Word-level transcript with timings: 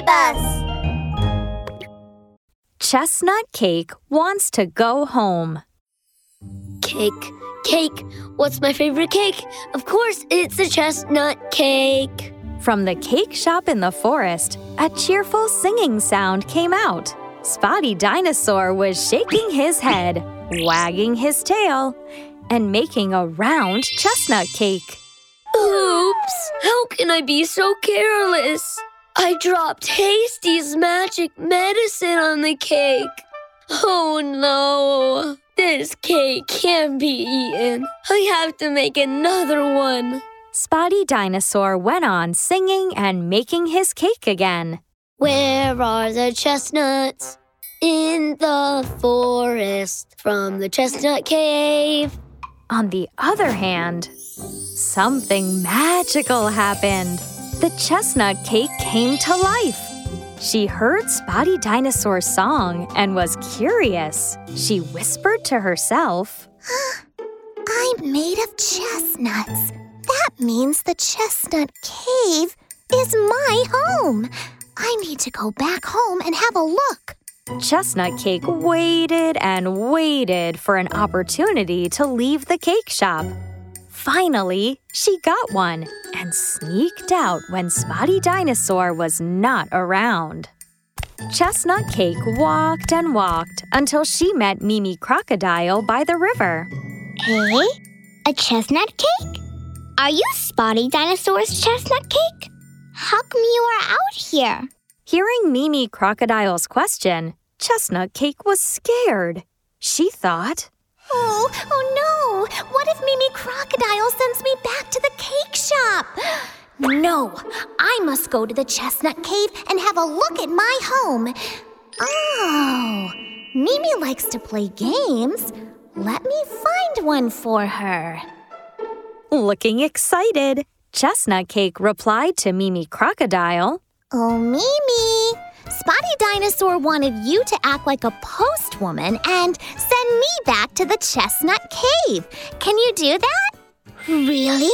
Mystery 0.00 0.06
Bus! 0.06 0.62
Chestnut 2.78 3.44
Cake 3.52 3.92
wants 4.08 4.50
to 4.52 4.66
go 4.66 5.04
home. 5.04 5.62
Cake, 6.82 7.12
cake. 7.64 8.04
What's 8.36 8.60
my 8.60 8.72
favorite 8.72 9.10
cake? 9.10 9.44
Of 9.74 9.84
course, 9.84 10.24
it's 10.30 10.58
a 10.58 10.68
chestnut 10.68 11.50
cake. 11.50 12.32
From 12.60 12.84
the 12.84 12.94
cake 12.96 13.32
shop 13.32 13.68
in 13.68 13.80
the 13.80 13.92
forest, 13.92 14.58
a 14.78 14.88
cheerful 14.90 15.48
singing 15.48 16.00
sound 16.00 16.46
came 16.48 16.74
out. 16.74 17.14
Spotty 17.42 17.94
Dinosaur 17.94 18.74
was 18.74 19.08
shaking 19.08 19.50
his 19.50 19.78
head, 19.78 20.22
wagging 20.62 21.14
his 21.14 21.42
tail, 21.42 21.94
and 22.50 22.72
making 22.72 23.14
a 23.14 23.26
round 23.26 23.84
chestnut 23.84 24.48
cake. 24.48 24.98
Oops! 25.56 26.50
How 26.62 26.86
can 26.86 27.10
I 27.10 27.22
be 27.22 27.44
so 27.44 27.74
careless? 27.82 28.78
I 29.22 29.34
dropped 29.34 29.86
Hasty's 29.86 30.74
magic 30.76 31.38
medicine 31.38 32.16
on 32.16 32.40
the 32.40 32.56
cake. 32.56 33.06
Oh 33.68 34.22
no! 34.24 35.36
This 35.58 35.94
cake 35.96 36.46
can't 36.46 36.98
be 36.98 37.26
eaten. 37.28 37.86
I 38.08 38.18
have 38.34 38.56
to 38.56 38.70
make 38.70 38.96
another 38.96 39.74
one. 39.74 40.22
Spotty 40.52 41.04
Dinosaur 41.04 41.76
went 41.76 42.06
on 42.06 42.32
singing 42.32 42.96
and 42.96 43.28
making 43.28 43.66
his 43.66 43.92
cake 43.92 44.26
again. 44.26 44.80
Where 45.18 45.80
are 45.80 46.10
the 46.10 46.32
chestnuts? 46.32 47.36
In 47.82 48.38
the 48.38 48.88
forest 49.00 50.14
from 50.16 50.60
the 50.60 50.70
chestnut 50.70 51.26
cave. 51.26 52.18
On 52.70 52.88
the 52.88 53.06
other 53.18 53.50
hand, 53.50 54.08
something 54.14 55.62
magical 55.62 56.48
happened. 56.48 57.20
The 57.60 57.68
chestnut 57.76 58.42
cake 58.42 58.70
came 58.80 59.18
to 59.18 59.36
life. 59.36 59.78
She 60.40 60.64
heard 60.64 61.10
Spotty 61.10 61.58
Dinosaur's 61.58 62.26
song 62.26 62.90
and 62.96 63.14
was 63.14 63.36
curious. 63.58 64.38
She 64.56 64.78
whispered 64.78 65.44
to 65.44 65.60
herself, 65.60 66.48
I'm 67.20 68.12
made 68.12 68.38
of 68.38 68.56
chestnuts. 68.56 69.72
That 69.72 70.30
means 70.38 70.84
the 70.84 70.94
chestnut 70.94 71.70
cave 71.82 72.56
is 72.94 73.14
my 73.14 73.64
home. 73.70 74.30
I 74.78 74.96
need 75.02 75.18
to 75.18 75.30
go 75.30 75.50
back 75.50 75.84
home 75.84 76.22
and 76.24 76.34
have 76.34 76.56
a 76.56 76.62
look. 76.62 77.14
Chestnut 77.60 78.18
Cake 78.18 78.44
waited 78.46 79.36
and 79.36 79.90
waited 79.90 80.58
for 80.58 80.78
an 80.78 80.88
opportunity 80.92 81.90
to 81.90 82.06
leave 82.06 82.46
the 82.46 82.56
cake 82.56 82.88
shop. 82.88 83.26
Finally, 84.04 84.80
she 84.94 85.18
got 85.18 85.52
one 85.52 85.86
and 86.16 86.34
sneaked 86.34 87.12
out 87.12 87.42
when 87.50 87.68
Spotty 87.68 88.18
Dinosaur 88.18 88.94
was 88.94 89.20
not 89.20 89.68
around. 89.72 90.48
Chestnut 91.30 91.86
Cake 91.92 92.16
walked 92.24 92.94
and 92.94 93.14
walked 93.14 93.62
until 93.74 94.04
she 94.04 94.32
met 94.32 94.62
Mimi 94.62 94.96
Crocodile 94.96 95.82
by 95.82 96.02
the 96.04 96.16
river. 96.16 96.66
Hey, 97.18 97.66
a 98.26 98.32
chestnut 98.32 98.96
cake? 98.96 99.42
Are 99.98 100.08
you 100.08 100.24
Spotty 100.32 100.88
Dinosaur's 100.88 101.60
chestnut 101.60 102.08
cake? 102.08 102.50
How 102.94 103.20
come 103.20 103.42
you 103.42 103.70
are 103.74 103.92
out 103.92 104.14
here? 104.14 104.62
Hearing 105.04 105.52
Mimi 105.52 105.88
Crocodile's 105.88 106.66
question, 106.66 107.34
Chestnut 107.58 108.14
Cake 108.14 108.46
was 108.46 108.62
scared. 108.62 109.44
She 109.78 110.08
thought, 110.08 110.70
Oh, 111.12 111.50
oh 111.70 111.84
no! 111.96 112.66
What 112.70 112.86
if 112.88 113.00
Mimi 113.00 113.30
Crocodile 113.32 114.10
sends 114.10 114.42
me 114.42 114.54
back 114.62 114.90
to 114.90 115.00
the 115.00 115.10
cake 115.16 115.54
shop? 115.54 116.06
No, 116.78 117.34
I 117.78 118.00
must 118.04 118.30
go 118.30 118.46
to 118.46 118.54
the 118.54 118.64
chestnut 118.64 119.22
cave 119.22 119.50
and 119.68 119.78
have 119.80 119.98
a 119.98 120.04
look 120.04 120.38
at 120.38 120.48
my 120.48 120.78
home. 120.82 121.34
Oh, 122.00 123.10
Mimi 123.54 123.94
likes 124.00 124.24
to 124.26 124.38
play 124.38 124.68
games. 124.68 125.52
Let 125.96 126.22
me 126.22 126.44
find 126.46 127.06
one 127.06 127.30
for 127.30 127.66
her. 127.66 128.20
looking 129.30 129.80
excited, 129.80 130.64
Chestnut 130.92 131.48
Cake 131.48 131.78
replied 131.78 132.36
to 132.38 132.52
Mimi 132.52 132.86
Crocodile. 132.86 133.82
Oh, 134.12 134.38
Mimi! 134.38 135.09
Dinosaur 136.20 136.76
wanted 136.76 137.14
you 137.24 137.42
to 137.44 137.58
act 137.64 137.86
like 137.86 138.04
a 138.04 138.10
postwoman 138.22 139.18
and 139.26 139.58
send 139.78 140.18
me 140.18 140.26
back 140.44 140.74
to 140.74 140.84
the 140.84 140.98
chestnut 140.98 141.62
cave. 141.70 142.28
Can 142.58 142.76
you 142.76 142.92
do 142.94 143.16
that? 143.16 143.50
Really? 144.06 144.68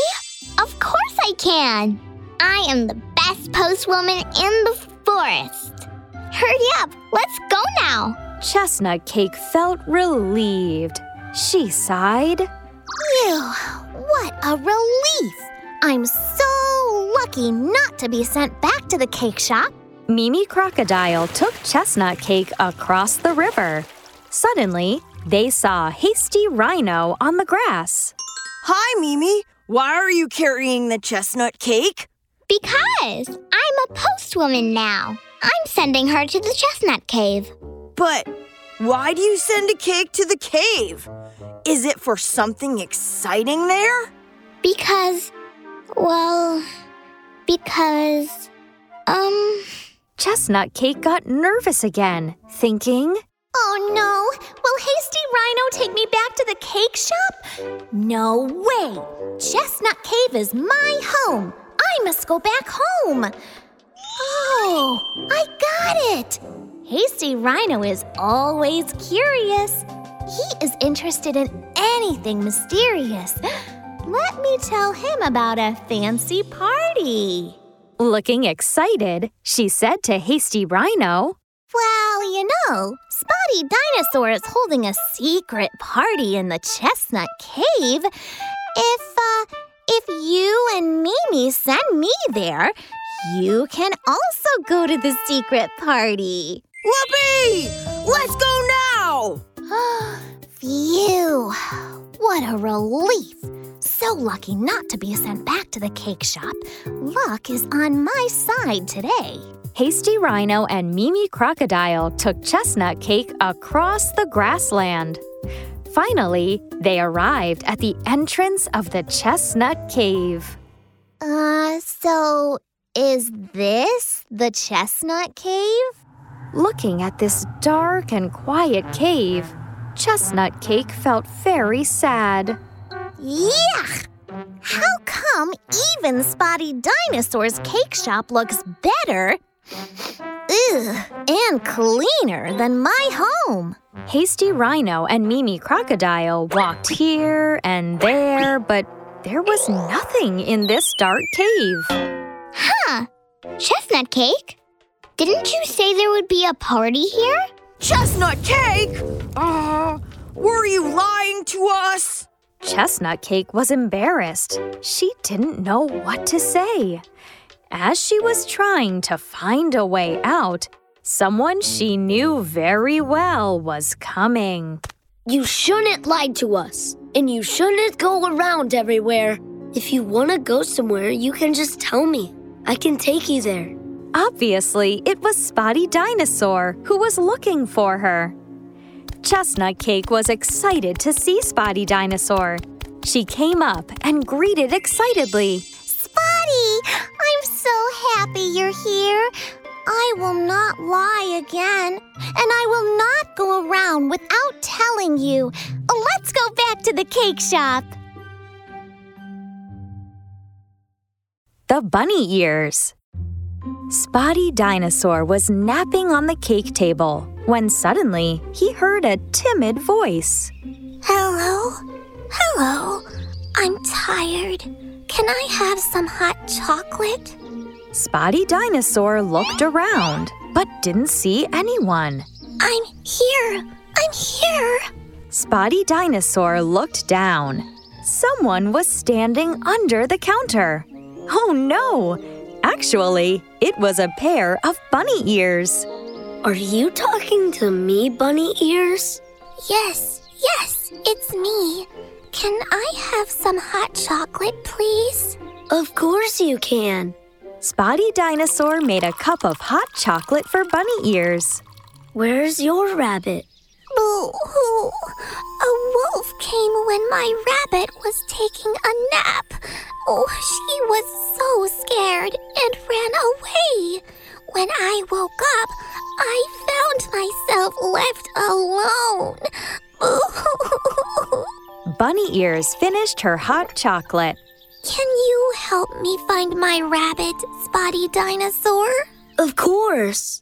Of 0.61 0.77
course 0.81 1.17
I 1.21 1.33
can. 1.39 2.01
I 2.41 2.67
am 2.69 2.89
the 2.89 3.01
best 3.15 3.53
postwoman 3.53 4.23
in 4.43 4.65
the 4.65 4.75
forest. 5.05 5.89
Hurry 6.33 6.69
up, 6.79 6.91
let's 7.13 7.39
go 7.49 7.63
now. 7.81 8.39
Chestnut 8.43 9.07
Cake 9.07 9.37
felt 9.37 9.79
relieved. 9.87 11.01
She 11.33 11.71
sighed. 11.71 12.39
Phew, 12.41 13.53
what 13.93 14.35
a 14.43 14.57
relief! 14.57 15.35
I'm 15.83 16.07
so 16.07 17.13
lucky 17.21 17.53
not 17.53 17.99
to 18.01 18.09
be 18.09 18.25
sent 18.25 18.61
back 18.61 18.89
to 18.89 18.99
the 18.99 19.07
cake 19.07 19.39
shop. 19.39 19.73
Mimi 20.09 20.47
Crocodile 20.47 21.27
took 21.27 21.53
Chestnut 21.65 22.21
Cake 22.21 22.53
across 22.61 23.17
the 23.17 23.33
river. 23.33 23.85
Suddenly, 24.31 25.01
they 25.27 25.51
saw 25.51 25.91
Hasty 25.91 26.47
Rhino 26.47 27.17
on 27.21 27.39
the 27.39 27.45
grass. 27.45 28.15
Hi, 28.63 29.01
Mimi. 29.01 29.43
Why 29.67 29.95
are 29.95 30.11
you 30.11 30.29
carrying 30.29 30.91
the 30.91 30.99
chestnut 30.99 31.59
cake? 31.59 32.07
Because 32.49 33.37
I'm 33.37 33.91
a 33.91 33.95
postwoman 33.95 34.73
now. 34.73 35.19
I'm 35.43 35.67
sending 35.67 36.07
her 36.07 36.25
to 36.25 36.39
the 36.39 36.55
chestnut 36.57 37.09
cave. 37.09 37.51
But 37.97 38.29
why 38.79 39.13
do 39.13 39.23
you 39.23 39.37
send 39.37 39.69
a 39.71 39.77
cake 39.77 40.13
to 40.13 40.25
the 40.25 40.39
cave? 40.39 41.09
Is 41.67 41.85
it 41.85 41.99
for 41.99 42.17
something 42.17 42.79
exciting 42.79 43.67
there? 43.67 44.13
Because, 44.63 45.33
well, 45.97 46.65
because, 47.45 48.51
um. 49.09 49.63
Chestnut 50.19 50.73
Cake 50.73 51.03
got 51.03 51.27
nervous 51.27 51.85
again, 51.85 52.37
thinking, 52.51 53.15
Oh 53.55 53.93
no! 53.93 54.47
Will 54.65 54.79
Hasty 54.79 55.19
Rhino 55.35 55.63
take 55.73 55.93
me 55.93 56.07
back 56.11 56.35
to 56.35 56.45
the 56.49 56.57
cake 56.61 56.97
shop? 56.97 57.93
No 57.93 58.45
way! 58.45 59.39
Chestnut 59.39 60.03
Cave 60.03 60.41
is 60.41 60.55
my 60.55 61.01
home. 61.05 61.53
I 61.79 62.05
must 62.05 62.27
go 62.27 62.39
back 62.39 62.67
home. 62.67 63.31
Oh, 64.21 65.29
I 65.31 65.45
got 65.47 65.97
it! 66.19 66.41
Hasty 66.89 67.37
Rhino 67.37 67.83
is 67.83 68.05
always 68.17 68.93
curious. 68.95 69.85
He 70.27 70.65
is 70.67 70.73
interested 70.81 71.37
in 71.37 71.67
anything 71.77 72.43
mysterious. 72.43 73.39
Let 74.07 74.41
me 74.41 74.57
tell 74.63 74.95
him 74.95 75.23
about 75.23 75.59
a 75.59 75.77
fancy 75.89 76.43
party. 76.43 77.55
Looking 77.99 78.45
excited, 78.45 79.31
she 79.43 79.69
said 79.69 80.03
to 80.05 80.19
Hasty 80.19 80.65
Rhino, 80.65 81.39
Well, 81.75 82.33
you 82.33 82.49
know, 82.69 82.97
Spotty 83.11 83.69
Dinosaur 83.69 84.31
is 84.31 84.43
holding 84.45 84.87
a 84.87 84.95
secret 85.15 85.71
party 85.81 86.37
in 86.37 86.49
the 86.49 86.59
Chestnut 86.59 87.29
Cave. 87.41 88.05
If, 88.05 89.19
uh, 89.19 89.57
if 89.89 90.09
you 90.09 90.69
and 90.75 91.03
Mimi 91.03 91.51
send 91.51 91.81
me 91.95 92.13
there, 92.31 92.71
you 93.39 93.67
can 93.71 93.93
also 94.07 94.49
go 94.69 94.87
to 94.87 94.97
the 94.99 95.17
secret 95.25 95.71
party. 95.79 96.63
Whoopee! 96.85 97.69
Let's 98.07 98.37
go 98.37 98.69
now! 98.97 99.41
Phew! 100.61 101.53
What 102.19 102.53
a 102.53 102.57
relief! 102.57 103.46
So 104.07 104.15
lucky 104.15 104.55
not 104.55 104.89
to 104.91 104.99
be 104.99 105.17
sent 105.17 105.45
back 105.45 105.69
to 105.73 105.81
the 105.81 105.91
cake 105.91 106.23
shop. 106.23 106.55
Luck 106.87 107.51
is 107.51 107.67
on 107.73 108.05
my 108.05 108.29
side 108.31 108.87
today. 108.87 109.41
Hasty 109.75 110.17
Rhino 110.17 110.65
and 110.67 110.95
Mimi 110.95 111.27
Crocodile 111.27 112.13
took 112.13 112.41
Chestnut 112.41 113.01
Cake 113.01 113.33
across 113.41 114.13
the 114.13 114.29
grassland. 114.31 115.19
Finally, 115.93 116.63
they 116.79 117.01
arrived 117.01 117.65
at 117.65 117.81
the 117.81 117.97
entrance 118.07 118.69
of 118.75 118.91
the 118.91 119.03
Chestnut 119.03 119.89
Cave. 119.89 120.57
Uh, 121.21 121.81
so 121.81 122.59
is 122.97 123.33
this 123.55 124.25
the 124.31 124.53
Chestnut 124.53 125.35
Cave? 125.35 125.91
Looking 126.55 127.03
at 127.03 127.19
this 127.19 127.45
dark 127.61 128.13
and 128.13 128.33
quiet 128.33 128.85
cave, 128.93 129.53
Chestnut 129.97 130.61
Cake 130.61 130.93
felt 130.93 131.27
very 131.43 131.83
sad. 131.83 132.57
Yuck! 133.21 134.07
How 134.61 134.99
come 135.05 135.53
even 135.99 136.23
Spotty 136.23 136.75
Dinosaur's 136.75 137.59
cake 137.61 137.95
shop 137.95 138.31
looks 138.31 138.63
better? 138.83 139.39
Ugh, 140.21 140.97
and 141.29 141.65
cleaner 141.65 142.57
than 142.57 142.79
my 142.81 143.11
home. 143.13 143.77
Hasty 144.07 144.53
Rhino 144.53 145.07
and 145.07 145.27
Mimi 145.27 145.59
Crocodile 145.59 146.49
walked 146.49 146.89
here 146.91 147.59
and 147.65 147.99
there, 148.01 148.59
but 148.59 148.87
there 149.25 149.43
was 149.43 149.69
nothing 149.69 150.41
in 150.41 150.67
this 150.67 150.93
dark 150.99 151.23
cave. 151.35 151.79
Huh? 152.55 153.07
Chestnut 153.59 154.11
cake? 154.11 154.59
Didn't 155.17 155.51
you 155.53 155.65
say 155.65 155.95
there 155.95 156.11
would 156.11 156.29
be 156.29 156.47
a 156.47 156.55
party 156.55 157.03
here? 157.03 157.47
Chestnut 157.79 158.43
cake? 158.45 159.01
Uh, 159.35 159.99
were 160.35 160.67
you 160.67 160.89
lying 160.89 161.45
to 161.47 161.69
us? 161.73 162.27
Chestnut 162.67 163.23
Cake 163.23 163.55
was 163.55 163.71
embarrassed. 163.71 164.61
She 164.81 165.13
didn't 165.23 165.61
know 165.61 165.83
what 165.83 166.27
to 166.27 166.41
say. 166.41 167.01
As 167.71 167.99
she 167.99 168.19
was 168.19 168.45
trying 168.45 169.03
to 169.03 169.17
find 169.19 169.77
a 169.77 169.87
way 169.87 170.21
out, 170.25 170.67
someone 171.03 171.61
she 171.61 171.97
knew 171.97 172.43
very 172.43 173.01
well 173.01 173.61
was 173.61 173.95
coming. 173.95 174.81
You 175.27 175.45
shouldn't 175.45 176.07
lie 176.07 176.29
to 176.39 176.57
us, 176.57 176.97
and 177.15 177.31
you 177.31 177.45
shouldn't 177.45 177.99
go 177.99 178.27
around 178.27 178.75
everywhere. 178.75 179.39
If 179.75 179.93
you 179.93 180.03
want 180.03 180.31
to 180.31 180.39
go 180.39 180.63
somewhere, 180.63 181.11
you 181.11 181.31
can 181.31 181.55
just 181.55 181.81
tell 181.81 182.05
me. 182.05 182.35
I 182.67 182.75
can 182.75 182.97
take 182.97 183.29
you 183.29 183.43
there. 183.43 183.77
Obviously, 184.15 185.03
it 185.05 185.21
was 185.21 185.37
Spotty 185.37 185.87
Dinosaur 185.87 186.77
who 186.85 186.99
was 186.99 187.17
looking 187.17 187.65
for 187.65 187.97
her. 187.99 188.35
Chestnut 189.23 189.79
Cake 189.79 190.11
was 190.11 190.29
excited 190.29 190.99
to 191.01 191.13
see 191.13 191.41
Spotty 191.43 191.85
Dinosaur. 191.85 192.59
She 193.05 193.25
came 193.25 193.63
up 193.63 193.91
and 194.03 194.27
greeted 194.27 194.73
excitedly. 194.73 195.61
Spotty, 195.61 196.81
I'm 196.87 197.43
so 197.45 197.89
happy 198.15 198.41
you're 198.41 198.73
here. 198.85 199.31
I 199.87 200.15
will 200.17 200.35
not 200.35 200.81
lie 200.81 201.43
again, 201.47 201.93
and 201.93 202.03
I 202.37 202.67
will 202.69 202.99
not 202.99 203.37
go 203.37 203.69
around 203.69 204.09
without 204.09 204.63
telling 204.63 205.19
you. 205.19 205.53
Let's 205.89 206.33
go 206.33 206.51
back 206.51 206.83
to 206.83 206.93
the 206.93 207.05
cake 207.05 207.41
shop. 207.41 207.85
The 211.69 211.83
Bunny 211.83 212.35
Ears. 212.37 212.95
Spotty 213.91 214.51
Dinosaur 214.53 215.25
was 215.25 215.51
napping 215.51 216.09
on 216.09 216.27
the 216.27 216.37
cake 216.37 216.75
table 216.75 217.33
when 217.47 217.71
suddenly 217.71 218.43
he 218.53 218.73
heard 218.73 219.05
a 219.05 219.17
timid 219.33 219.79
voice. 219.79 220.51
Hello? 221.03 221.71
Hello? 222.31 223.03
I'm 223.57 223.83
tired. 223.85 224.63
Can 225.09 225.29
I 225.29 225.47
have 225.51 225.79
some 225.79 226.07
hot 226.07 226.37
chocolate? 226.47 227.37
Spotty 227.93 228.45
Dinosaur 228.45 229.23
looked 229.23 229.63
around 229.63 230.31
but 230.57 230.67
didn't 230.81 231.09
see 231.11 231.47
anyone. 231.53 232.25
I'm 232.61 232.83
here. 233.05 233.59
I'm 233.97 234.13
here. 234.13 234.79
Spotty 235.29 235.85
Dinosaur 235.85 236.63
looked 236.63 237.07
down. 237.07 237.63
Someone 238.03 238.73
was 238.73 238.87
standing 238.87 239.63
under 239.67 240.07
the 240.07 240.17
counter. 240.17 240.87
Oh 241.29 241.53
no! 241.55 242.17
Actually, 242.63 243.43
it 243.61 243.77
was 243.79 243.99
a 243.99 244.13
pair 244.17 244.59
of 244.65 244.81
bunny 244.91 245.31
ears. 245.31 245.85
Are 246.47 246.55
you 246.55 246.93
talking 246.93 247.51
to 247.59 247.73
me, 247.73 248.09
Bunny 248.09 248.55
Ears? 248.63 249.21
Yes, 249.69 250.23
yes, 250.39 250.93
it's 251.05 251.35
me. 251.35 251.89
Can 252.31 252.57
I 252.71 252.93
have 253.11 253.29
some 253.29 253.59
hot 253.59 253.93
chocolate, 253.95 254.55
please? 254.63 255.39
Of 255.73 255.97
course 255.97 256.41
you 256.41 256.59
can. 256.59 257.13
Spotty 257.59 258.13
Dinosaur 258.15 258.81
made 258.81 259.03
a 259.03 259.13
cup 259.15 259.45
of 259.45 259.57
hot 259.57 259.93
chocolate 259.97 260.47
for 260.49 260.65
bunny 260.65 261.11
ears. 261.11 261.65
Where's 262.13 262.61
your 262.61 262.95
rabbit? 262.95 263.45
Boo 263.97 264.31
hoo! 264.33 264.87
A 264.87 265.71
wolf 265.97 266.33
came 266.39 266.73
when 266.87 267.11
my 267.11 267.43
rabbit 267.45 267.91
was 268.05 268.23
taking 268.29 268.73
a 268.73 268.93
nap. 269.17 269.65
Oh, 270.07 270.29
she 270.31 270.77
was 270.87 271.07
so 271.35 271.83
scared 271.83 272.37
and 272.63 272.89
ran 272.89 273.13
away. 273.27 274.03
When 274.57 274.71
I 274.71 275.03
woke 275.11 275.43
up, 275.61 275.69
I 276.19 276.47
found 276.67 277.01
myself 277.13 277.75
left 277.93 278.27
alone. 278.49 279.37
Bunny 281.99 282.39
Ears 282.39 282.75
finished 282.77 283.21
her 283.21 283.37
hot 283.37 283.77
chocolate. 283.77 284.39
Can 284.83 285.07
you 285.07 285.53
help 285.59 286.01
me 286.01 286.17
find 286.27 286.57
my 286.57 286.81
rabbit, 286.81 287.37
Spotty 287.65 288.09
Dinosaur? 288.09 288.89
Of 289.39 289.57
course. 289.57 290.41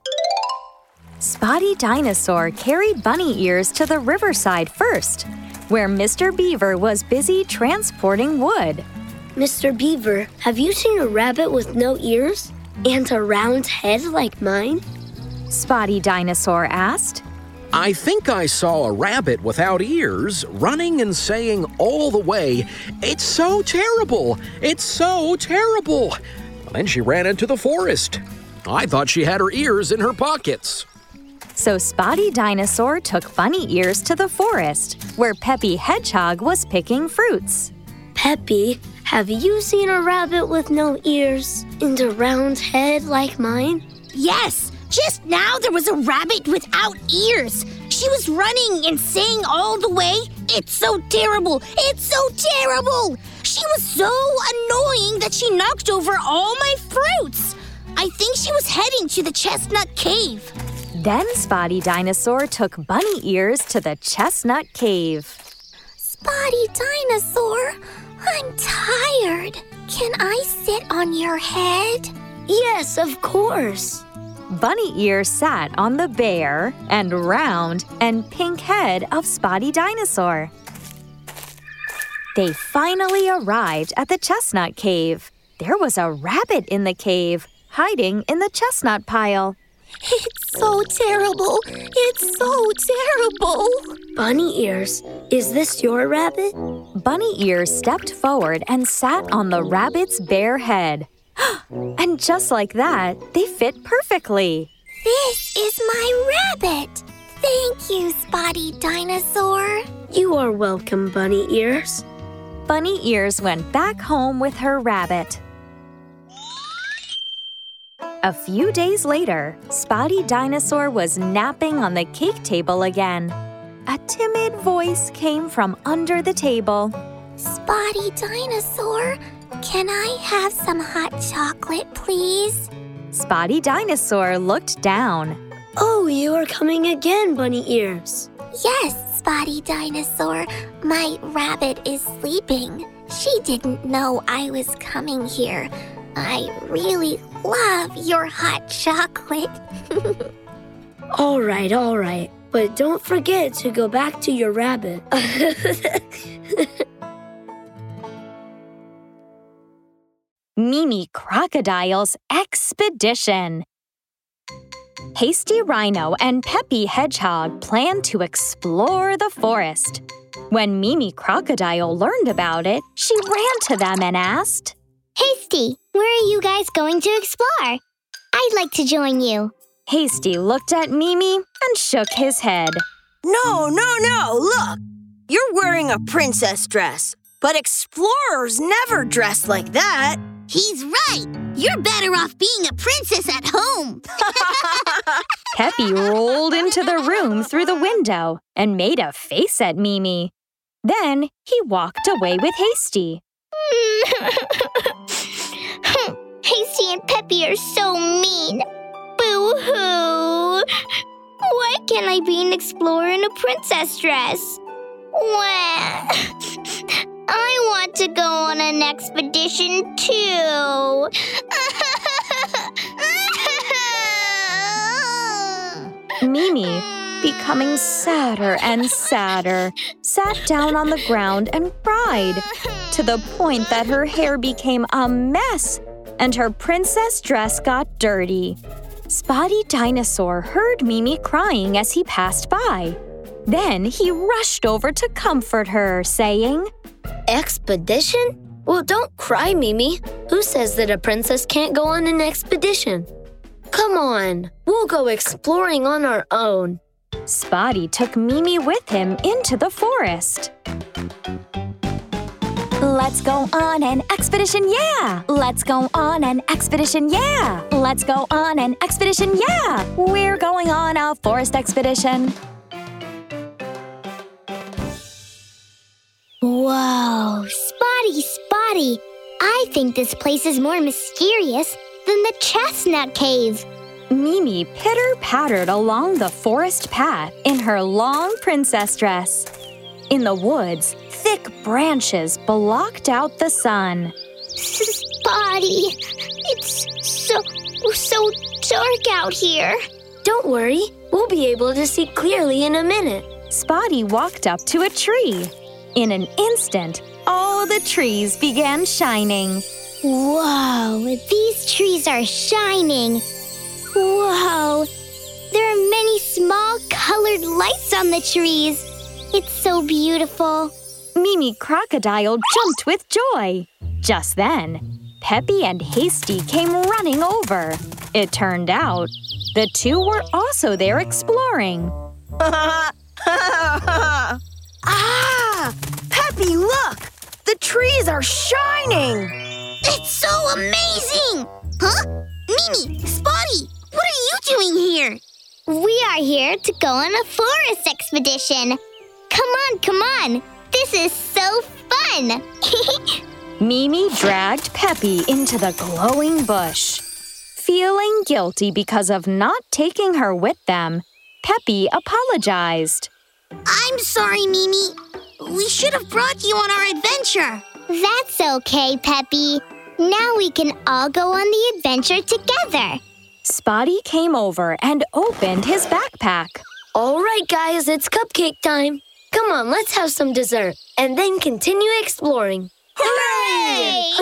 Spotty 1.19 1.75
Dinosaur 1.75 2.53
carried 2.53 3.03
Bunny 3.03 3.43
Ears 3.43 3.73
to 3.73 3.85
the 3.85 3.99
riverside 3.99 4.71
first, 4.71 5.23
where 5.67 5.89
Mr. 5.89 6.31
Beaver 6.37 6.79
was 6.79 7.03
busy 7.03 7.43
transporting 7.43 8.39
wood. 8.39 8.85
Mr. 9.35 9.77
Beaver, 9.77 10.29
have 10.39 10.57
you 10.57 10.73
seen 10.73 11.01
a 11.01 11.07
rabbit 11.09 11.51
with 11.51 11.75
no 11.75 11.97
ears 11.97 12.53
and 12.85 13.11
a 13.13 13.23
round 13.23 13.67
head 13.67 14.03
like 14.05 14.41
mine? 14.41 14.81
Spotty 15.49 16.01
Dinosaur 16.01 16.67
asked. 16.67 17.23
I 17.73 17.93
think 17.93 18.29
I 18.29 18.47
saw 18.47 18.85
a 18.85 18.93
rabbit 18.93 19.43
without 19.43 19.83
ears 19.83 20.45
running 20.47 21.01
and 21.01 21.15
saying 21.15 21.65
all 21.79 22.11
the 22.11 22.19
way, 22.19 22.69
It's 23.03 23.25
so 23.25 23.63
terrible! 23.63 24.39
It's 24.63 24.85
so 24.85 25.35
terrible! 25.37 26.17
Then 26.73 26.87
she 26.87 27.01
ran 27.01 27.27
into 27.27 27.47
the 27.47 27.57
forest. 27.57 28.21
I 28.67 28.87
thought 28.87 29.09
she 29.09 29.25
had 29.25 29.41
her 29.41 29.51
ears 29.51 29.93
in 29.93 30.01
her 30.01 30.13
pockets. 30.13 30.87
So 31.55 31.79
Spotty 31.79 32.31
Dinosaur 32.31 33.01
took 33.01 33.35
Bunny 33.37 33.73
Ears 33.73 34.03
to 34.03 34.17
the 34.17 34.29
forest, 34.29 35.03
where 35.17 35.35
Peppy 35.35 35.77
Hedgehog 35.77 36.43
was 36.43 36.65
picking 36.65 37.09
fruits. 37.09 37.73
Peppy, 38.15 38.81
have 39.05 39.29
you 39.31 39.61
seen 39.61 39.89
a 39.89 40.01
rabbit 40.03 40.47
with 40.47 40.71
no 40.71 40.99
ears 41.05 41.65
and 41.81 41.99
a 42.01 42.11
round 42.11 42.59
head 42.59 43.05
like 43.05 43.39
mine? 43.39 43.87
Yes, 44.13 44.73
just 44.89 45.25
now 45.25 45.59
there 45.61 45.73
was 45.73 45.89
a 45.89 45.95
rabbit 45.95 46.49
without 46.49 46.97
ears. 47.13 47.65
She 47.91 48.09
was 48.09 48.29
running 48.29 48.87
and 48.87 48.99
saying 48.99 49.43
all 49.47 49.79
the 49.79 49.91
way, 49.91 50.15
It's 50.49 50.73
so 50.73 51.01
terrible! 51.11 51.63
It's 51.79 52.05
so 52.05 52.29
terrible! 52.37 53.17
She 53.43 53.61
was 53.67 53.83
so 53.83 54.09
annoying 54.09 55.21
that 55.21 55.33
she 55.35 55.51
knocked 55.55 55.91
over 55.91 56.13
all 56.25 56.55
my 56.57 56.75
fruits. 56.89 57.55
I 57.97 58.09
think 58.09 58.37
she 58.37 58.53
was 58.53 58.67
heading 58.67 59.07
to 59.09 59.23
the 59.23 59.33
chestnut 59.33 59.95
cave. 59.95 60.51
Then 60.97 61.27
Spotty 61.35 61.81
Dinosaur 61.81 62.47
took 62.47 62.85
Bunny 62.87 63.21
Ears 63.23 63.61
to 63.67 63.81
the 63.81 63.97
Chestnut 63.97 64.73
Cave. 64.73 65.27
Spotty 65.97 66.67
Dinosaur, 66.73 67.75
I'm 68.27 68.57
tired. 68.57 69.59
Can 69.89 70.13
I 70.19 70.43
sit 70.45 70.85
on 70.91 71.13
your 71.13 71.39
head? 71.39 72.09
Yes, 72.47 72.99
of 72.99 73.21
course. 73.23 74.05
Bunny 74.61 74.93
Ears 75.01 75.29
sat 75.29 75.77
on 75.79 75.97
the 75.97 76.09
bare 76.09 76.75
and 76.91 77.13
round 77.13 77.85
and 78.01 78.29
pink 78.31 78.61
head 78.61 79.07
of 79.13 79.27
Spotty 79.27 79.73
Dinosaur. 79.73 80.51
They 82.37 82.53
finally 82.53 83.29
arrived 83.29 83.93
at 83.97 84.09
the 84.09 84.19
chestnut 84.19 84.77
cave. 84.77 85.31
There 85.61 85.79
was 85.79 85.97
a 85.97 86.11
rabbit 86.11 86.67
in 86.67 86.85
the 86.85 86.95
cave, 86.95 87.47
hiding 87.71 88.23
in 88.23 88.39
the 88.41 88.51
chestnut 88.53 89.07
pile. 89.07 89.57
It's 90.03 90.59
so 90.59 90.83
terrible. 90.83 91.59
It's 91.67 92.37
so 92.37 92.71
terrible. 92.91 93.69
Bunny 94.17 94.65
Ears, 94.65 95.03
is 95.31 95.53
this 95.53 95.83
your 95.83 96.09
rabbit? 96.09 96.55
Bunny 96.95 97.35
Ears 97.43 97.77
stepped 97.77 98.13
forward 98.13 98.63
and 98.69 98.87
sat 98.87 99.33
on 99.33 99.51
the 99.51 99.65
rabbit's 99.65 100.21
bare 100.21 100.59
head. 100.59 101.09
and 101.71 102.21
just 102.21 102.53
like 102.53 102.73
that, 102.75 103.17
they 103.35 103.47
fit 103.47 103.83
perfectly. 103.83 104.71
This 105.03 105.57
is 105.57 105.81
my 105.89 106.31
rabbit. 106.63 107.03
Thank 107.43 107.91
you, 107.91 108.13
Spotty 108.13 108.73
Dinosaur. 108.79 109.83
You 110.13 110.37
are 110.37 110.53
welcome, 110.53 111.11
Bunny 111.11 111.53
Ears. 111.53 112.05
Bunny 112.69 113.05
Ears 113.11 113.43
went 113.43 113.73
back 113.73 114.01
home 114.01 114.39
with 114.39 114.57
her 114.59 114.79
rabbit. 114.79 115.41
A 118.23 118.33
few 118.33 118.71
days 118.71 119.05
later, 119.05 119.59
Spotty 119.69 120.23
Dinosaur 120.23 120.91
was 120.91 121.19
napping 121.19 121.79
on 121.79 121.93
the 121.93 122.05
cake 122.07 122.41
table 122.45 122.85
again. 122.85 123.35
A 123.87 123.99
timid 124.07 124.55
voice 124.61 125.11
came 125.11 125.51
from 125.51 125.77
under 125.85 126.23
the 126.23 126.33
table. 126.33 126.91
Spotty 127.37 128.11
Dinosaur, 128.13 129.19
can 129.61 129.91
I 129.91 130.17
have 130.23 130.53
some 130.53 130.81
hot 130.81 131.11
chocolate, 131.21 131.93
please? 131.93 132.71
Spotty 133.11 133.61
Dinosaur 133.61 134.39
looked 134.39 134.81
down. 134.81 135.37
Oh, 135.77 136.07
you 136.07 136.35
are 136.35 136.47
coming 136.47 136.87
again, 136.87 137.35
Bunny 137.35 137.71
Ears. 137.71 138.31
Yes, 138.65 139.19
Spotty 139.19 139.61
Dinosaur. 139.61 140.47
My 140.83 141.19
rabbit 141.21 141.87
is 141.87 142.01
sleeping. 142.21 142.87
She 143.11 143.39
didn't 143.41 143.85
know 143.85 144.23
I 144.27 144.51
was 144.51 144.75
coming 144.77 145.27
here. 145.27 145.69
I 146.17 146.49
really 146.71 147.21
love 147.45 147.95
your 147.99 148.25
hot 148.25 148.67
chocolate. 148.69 149.51
All 151.19 151.43
right, 151.43 151.71
all 151.71 151.99
right. 151.99 152.31
But 152.55 152.77
don't 152.77 153.03
forget 153.03 153.53
to 153.55 153.73
go 153.73 153.89
back 153.89 154.21
to 154.21 154.31
your 154.31 154.53
rabbit. 154.53 155.03
Mimi 160.57 161.09
Crocodile's 161.13 162.17
Expedition. 162.33 163.65
Hasty 165.17 165.63
Rhino 165.63 166.15
and 166.21 166.45
Peppy 166.45 166.87
Hedgehog 166.87 167.61
plan 167.61 168.03
to 168.03 168.21
explore 168.21 169.17
the 169.17 169.31
forest. 169.31 170.03
When 170.51 170.79
Mimi 170.79 171.11
Crocodile 171.11 171.99
learned 171.99 172.29
about 172.29 172.69
it, 172.69 172.85
she 172.95 173.17
ran 173.17 173.59
to 173.63 173.77
them 173.77 174.01
and 174.01 174.17
asked, 174.17 174.77
Hasty, 175.19 175.77
where 175.91 176.05
are 176.05 176.29
you 176.29 176.41
guys 176.41 176.71
going 176.71 177.01
to 177.01 177.17
explore? 177.19 177.49
I'd 178.33 178.51
like 178.55 178.71
to 178.75 178.85
join 178.85 179.21
you. 179.21 179.51
Hasty 179.87 180.39
looked 180.39 180.73
at 180.73 180.91
Mimi 180.91 181.35
and 181.37 181.77
shook 181.77 182.09
his 182.13 182.41
head. 182.41 182.71
No, 183.25 183.69
no, 183.69 183.97
no, 184.01 184.39
look! 184.41 184.79
You're 185.29 185.53
wearing 185.53 185.91
a 185.91 185.99
princess 186.01 186.67
dress, 186.67 187.15
but 187.41 187.55
explorers 187.57 188.59
never 188.61 189.05
dress 189.05 189.47
like 189.47 189.73
that. 189.73 190.17
He's 190.49 190.85
right. 190.85 191.27
You're 191.55 191.79
better 191.79 192.13
off 192.13 192.37
being 192.39 192.67
a 192.69 192.73
princess 192.75 193.29
at 193.29 193.45
home. 193.47 194.03
Peppy 195.57 195.93
rolled 195.93 196.55
into 196.55 196.83
the 196.83 196.99
room 196.99 197.43
through 197.43 197.67
the 197.67 197.75
window 197.75 198.39
and 198.57 198.77
made 198.77 198.99
a 198.99 199.13
face 199.13 199.61
at 199.61 199.77
Mimi. 199.77 200.31
Then 200.83 201.29
he 201.45 201.61
walked 201.63 202.09
away 202.09 202.39
with 202.41 202.55
Hasty. 202.55 203.21
Hmm. 205.87 206.15
Hasty 206.45 206.93
and 206.93 207.07
Peppy 207.07 207.47
are 207.47 207.57
so 207.57 207.95
mean. 207.97 208.63
Boo 209.25 209.55
hoo. 209.57 210.63
Why 211.39 211.77
can't 211.87 212.09
I 212.09 212.21
be 212.27 212.43
an 212.43 212.53
explorer 212.53 213.09
in 213.09 213.25
a 213.25 213.31
princess 213.31 213.99
dress? 213.99 214.59
Wah. 215.13 216.09
I 217.29 217.59
want 217.71 217.95
to 217.97 218.09
go 218.09 218.23
on 218.23 218.61
an 218.61 218.83
expedition 218.83 219.97
too. 219.97 221.09
Mimi, 226.29 226.65
mm. 226.65 227.23
becoming 227.23 227.79
sadder 227.79 228.59
and 228.61 228.91
sadder, 228.91 229.73
sat 230.03 230.39
down 230.47 230.77
on 230.77 230.91
the 230.91 231.03
ground 231.07 231.49
and 231.55 231.73
cried 231.83 232.43
to 232.93 233.03
the 233.03 233.17
point 233.39 233.71
that 233.71 233.87
her 233.87 234.05
hair 234.05 234.37
became 234.37 234.85
a 234.93 235.09
mess 235.09 235.81
and 236.19 236.35
her 236.35 236.51
princess 236.51 237.21
dress 237.21 237.61
got 237.61 237.99
dirty. 237.99 238.57
Spotty 239.09 239.63
Dinosaur 239.69 240.41
heard 240.41 240.83
Mimi 240.83 241.19
crying 241.19 241.77
as 241.77 241.93
he 241.93 242.05
passed 242.05 242.49
by. 242.49 242.97
Then 243.47 243.85
he 243.85 244.11
rushed 244.11 244.65
over 244.65 244.93
to 244.93 245.09
comfort 245.11 245.69
her, 245.69 246.03
saying, 246.03 246.67
Expedition? 247.29 248.41
Well, 248.65 248.83
don't 248.83 249.15
cry, 249.19 249.53
Mimi. 249.53 250.01
Who 250.31 250.43
says 250.43 250.77
that 250.77 250.91
a 250.91 250.97
princess 250.97 251.45
can't 251.45 251.75
go 251.75 251.85
on 251.85 252.07
an 252.07 252.23
expedition? 252.23 253.07
Come 253.71 253.99
on, 253.99 254.51
we'll 254.65 254.87
go 254.87 255.09
exploring 255.09 255.87
on 255.87 256.07
our 256.07 256.27
own. 256.31 256.81
Spotty 257.27 257.89
took 257.89 258.17
Mimi 258.17 258.59
with 258.59 258.89
him 258.89 259.19
into 259.23 259.59
the 259.59 259.71
forest. 259.71 260.51
Let's 262.85 263.23
go 263.23 263.49
on 263.55 263.83
an 263.83 264.03
expedition, 264.13 264.71
yeah! 264.71 265.23
Let's 265.27 265.63
go 265.63 265.89
on 265.95 266.23
an 266.23 266.43
expedition, 266.51 267.09
yeah! 267.09 267.67
Let's 267.73 268.05
go 268.05 268.27
on 268.31 268.59
an 268.59 268.77
expedition, 268.83 269.33
yeah! 269.49 269.87
We're 269.97 270.37
going 270.37 270.69
on 270.69 270.99
a 270.99 271.15
forest 271.15 271.57
expedition. 271.57 272.31
Whoa, 276.43 277.47
Spotty, 277.49 278.21
Spotty. 278.21 278.99
I 279.41 279.65
think 279.71 279.97
this 279.97 280.15
place 280.15 280.45
is 280.45 280.61
more 280.61 280.79
mysterious 280.83 281.75
than 282.07 282.23
the 282.25 282.35
chestnut 282.39 283.15
cave. 283.15 283.65
Mimi 284.11 284.67
pitter 284.67 285.15
pattered 285.23 285.71
along 285.71 286.19
the 286.19 286.29
forest 286.29 286.91
path 286.91 287.33
in 287.47 287.59
her 287.61 287.83
long 287.83 288.37
princess 288.43 288.95
dress. 288.95 289.47
In 290.11 290.23
the 290.23 290.35
woods, 290.35 290.95
thick 291.25 291.49
branches 291.65 292.37
blocked 292.37 293.09
out 293.09 293.39
the 293.39 293.49
sun. 293.49 294.13
Spotty, 294.47 295.97
it's 296.53 296.87
so, 297.01 297.41
so 297.93 298.31
dark 298.69 299.05
out 299.11 299.33
here. 299.33 299.75
Don't 300.23 300.47
worry, 300.47 300.83
we'll 301.13 301.29
be 301.29 301.47
able 301.47 301.73
to 301.73 301.87
see 301.87 302.07
clearly 302.09 302.65
in 302.65 302.77
a 302.77 302.85
minute. 302.85 303.25
Spotty 303.51 304.05
walked 304.05 304.47
up 304.47 304.61
to 304.67 304.83
a 304.83 304.91
tree. 304.91 305.49
In 305.95 306.13
an 306.13 306.27
instant, 306.37 307.01
all 307.27 307.67
the 307.67 307.81
trees 307.81 308.37
began 308.37 308.85
shining. 308.85 309.63
Whoa, 310.03 311.17
these 311.31 311.73
trees 311.73 312.07
are 312.07 312.27
shining. 312.27 313.23
Whoa, 313.95 314.85
there 315.53 315.67
are 315.73 315.91
many 315.91 316.19
small 316.19 316.79
colored 316.91 317.41
lights 317.41 317.95
on 317.95 318.11
the 318.11 318.21
trees. 318.21 318.85
It's 319.33 319.51
so 319.51 319.81
beautiful. 319.81 320.71
Mimi 321.17 321.55
Crocodile 321.55 322.37
jumped 322.55 322.87
with 322.87 323.09
joy. 323.09 323.67
Just 324.01 324.37
then, 324.37 324.99
Peppy 325.21 325.65
and 325.65 325.81
Hasty 325.81 326.41
came 326.43 326.73
running 326.73 327.23
over. 327.23 327.75
It 328.15 328.33
turned 328.33 328.69
out 328.71 329.09
the 329.55 329.69
two 329.73 330.01
were 330.01 330.23
also 330.33 330.75
there 330.77 330.99
exploring. 330.99 331.91
ah! 332.41 332.91
Peppy, 336.11 336.57
look! 336.57 336.99
The 337.45 337.57
trees 337.61 338.09
are 338.09 338.23
shining! 338.23 339.29
It's 339.83 340.11
so 340.11 340.29
amazing! 340.55 341.47
Huh? 341.81 342.25
Mimi, 342.49 342.99
Spotty, 343.07 343.69
what 343.93 344.05
are 344.05 344.23
you 344.27 344.39
doing 344.45 344.77
here? 344.77 345.19
We 345.67 346.05
are 346.11 346.19
here 346.23 346.57
to 346.57 346.73
go 346.81 346.89
on 346.89 347.15
a 347.15 347.25
forest 347.25 347.87
expedition. 347.89 348.77
Come 349.31 349.49
on, 349.49 349.79
come 349.79 349.97
on. 349.97 350.43
This 350.75 350.93
is 350.93 351.13
so 351.13 351.61
fun. 351.89 352.43
Mimi 353.61 354.09
dragged 354.17 354.75
Peppy 354.75 355.21
into 355.29 355.57
the 355.57 355.73
glowing 355.79 356.45
bush. 356.45 357.01
Feeling 357.01 358.25
guilty 358.27 358.73
because 358.73 359.09
of 359.09 359.29
not 359.29 359.63
taking 359.71 360.15
her 360.15 360.35
with 360.35 360.59
them, 360.67 361.03
Peppy 361.45 361.87
apologized. 361.93 363.09
I'm 363.53 363.99
sorry, 364.01 364.45
Mimi. 364.49 364.89
We 365.53 365.69
should 365.69 365.95
have 365.95 366.11
brought 366.11 366.43
you 366.43 366.57
on 366.57 366.71
our 366.73 366.97
adventure. 366.97 367.63
That's 367.89 368.41
okay, 368.41 368.97
Peppy. 369.01 369.61
Now 370.01 370.35
we 370.37 370.51
can 370.51 370.77
all 370.89 371.09
go 371.09 371.33
on 371.33 371.45
the 371.45 371.73
adventure 371.77 372.21
together. 372.21 372.99
Spotty 373.45 374.03
came 374.03 374.35
over 374.35 374.77
and 374.83 375.05
opened 375.15 375.65
his 375.65 375.87
backpack. 375.87 376.49
All 376.97 377.23
right, 377.23 377.47
guys, 377.47 377.87
it's 377.87 378.09
cupcake 378.09 378.61
time. 378.61 379.03
Come 379.35 379.51
on, 379.51 379.69
let's 379.69 379.97
have 379.97 380.13
some 380.13 380.33
dessert 380.33 380.77
and 380.97 381.19
then 381.19 381.41
continue 381.41 381.91
exploring. 382.01 382.71
Hooray! 382.97 384.13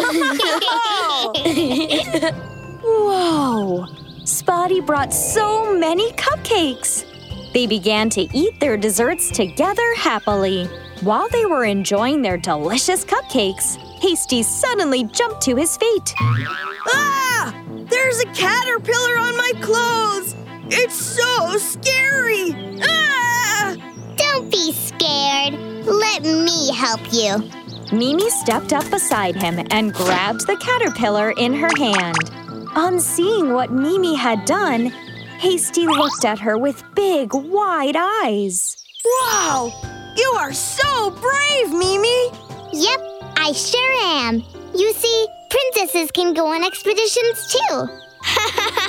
Whoa! 2.82 3.84
Spotty 4.24 4.80
brought 4.80 5.12
so 5.12 5.76
many 5.78 6.12
cupcakes. 6.12 7.04
They 7.52 7.66
began 7.66 8.08
to 8.08 8.22
eat 8.34 8.58
their 8.58 8.78
desserts 8.78 9.30
together 9.30 9.94
happily. 9.96 10.64
While 11.02 11.28
they 11.28 11.44
were 11.44 11.66
enjoying 11.66 12.22
their 12.22 12.38
delicious 12.38 13.04
cupcakes, 13.04 13.76
Hasty 14.00 14.42
suddenly 14.42 15.04
jumped 15.04 15.42
to 15.42 15.56
his 15.56 15.76
feet. 15.76 16.14
Ah! 16.18 17.54
There's 17.90 18.20
a 18.20 18.26
caterpillar 18.32 19.18
on 19.18 19.36
my 19.36 19.52
clothes! 19.60 20.34
It's 20.70 20.94
so 20.94 21.58
scary! 21.58 22.80
Ah! 22.82 23.91
Don't 24.34 24.50
be 24.50 24.72
scared. 24.72 25.52
Let 25.84 26.22
me 26.22 26.72
help 26.72 27.00
you. 27.12 27.36
Mimi 27.92 28.30
stepped 28.30 28.72
up 28.72 28.88
beside 28.90 29.36
him 29.36 29.66
and 29.70 29.92
grabbed 29.92 30.46
the 30.46 30.56
caterpillar 30.56 31.32
in 31.32 31.52
her 31.52 31.68
hand. 31.76 32.16
On 32.74 32.98
seeing 32.98 33.52
what 33.52 33.70
Mimi 33.70 34.14
had 34.14 34.46
done, 34.46 34.86
Hasty 35.38 35.86
looked 35.86 36.24
at 36.24 36.38
her 36.38 36.56
with 36.56 36.82
big, 36.94 37.34
wide 37.34 37.94
eyes. 37.94 38.82
Wow! 39.04 39.70
You 40.16 40.34
are 40.38 40.54
so 40.54 41.10
brave, 41.10 41.68
Mimi! 41.68 42.28
Yep, 42.72 43.00
I 43.36 43.52
sure 43.52 43.94
am. 44.02 44.42
You 44.74 44.94
see, 44.94 45.26
princesses 45.50 46.10
can 46.10 46.32
go 46.32 46.46
on 46.46 46.64
expeditions 46.64 47.54
too. 47.54 47.86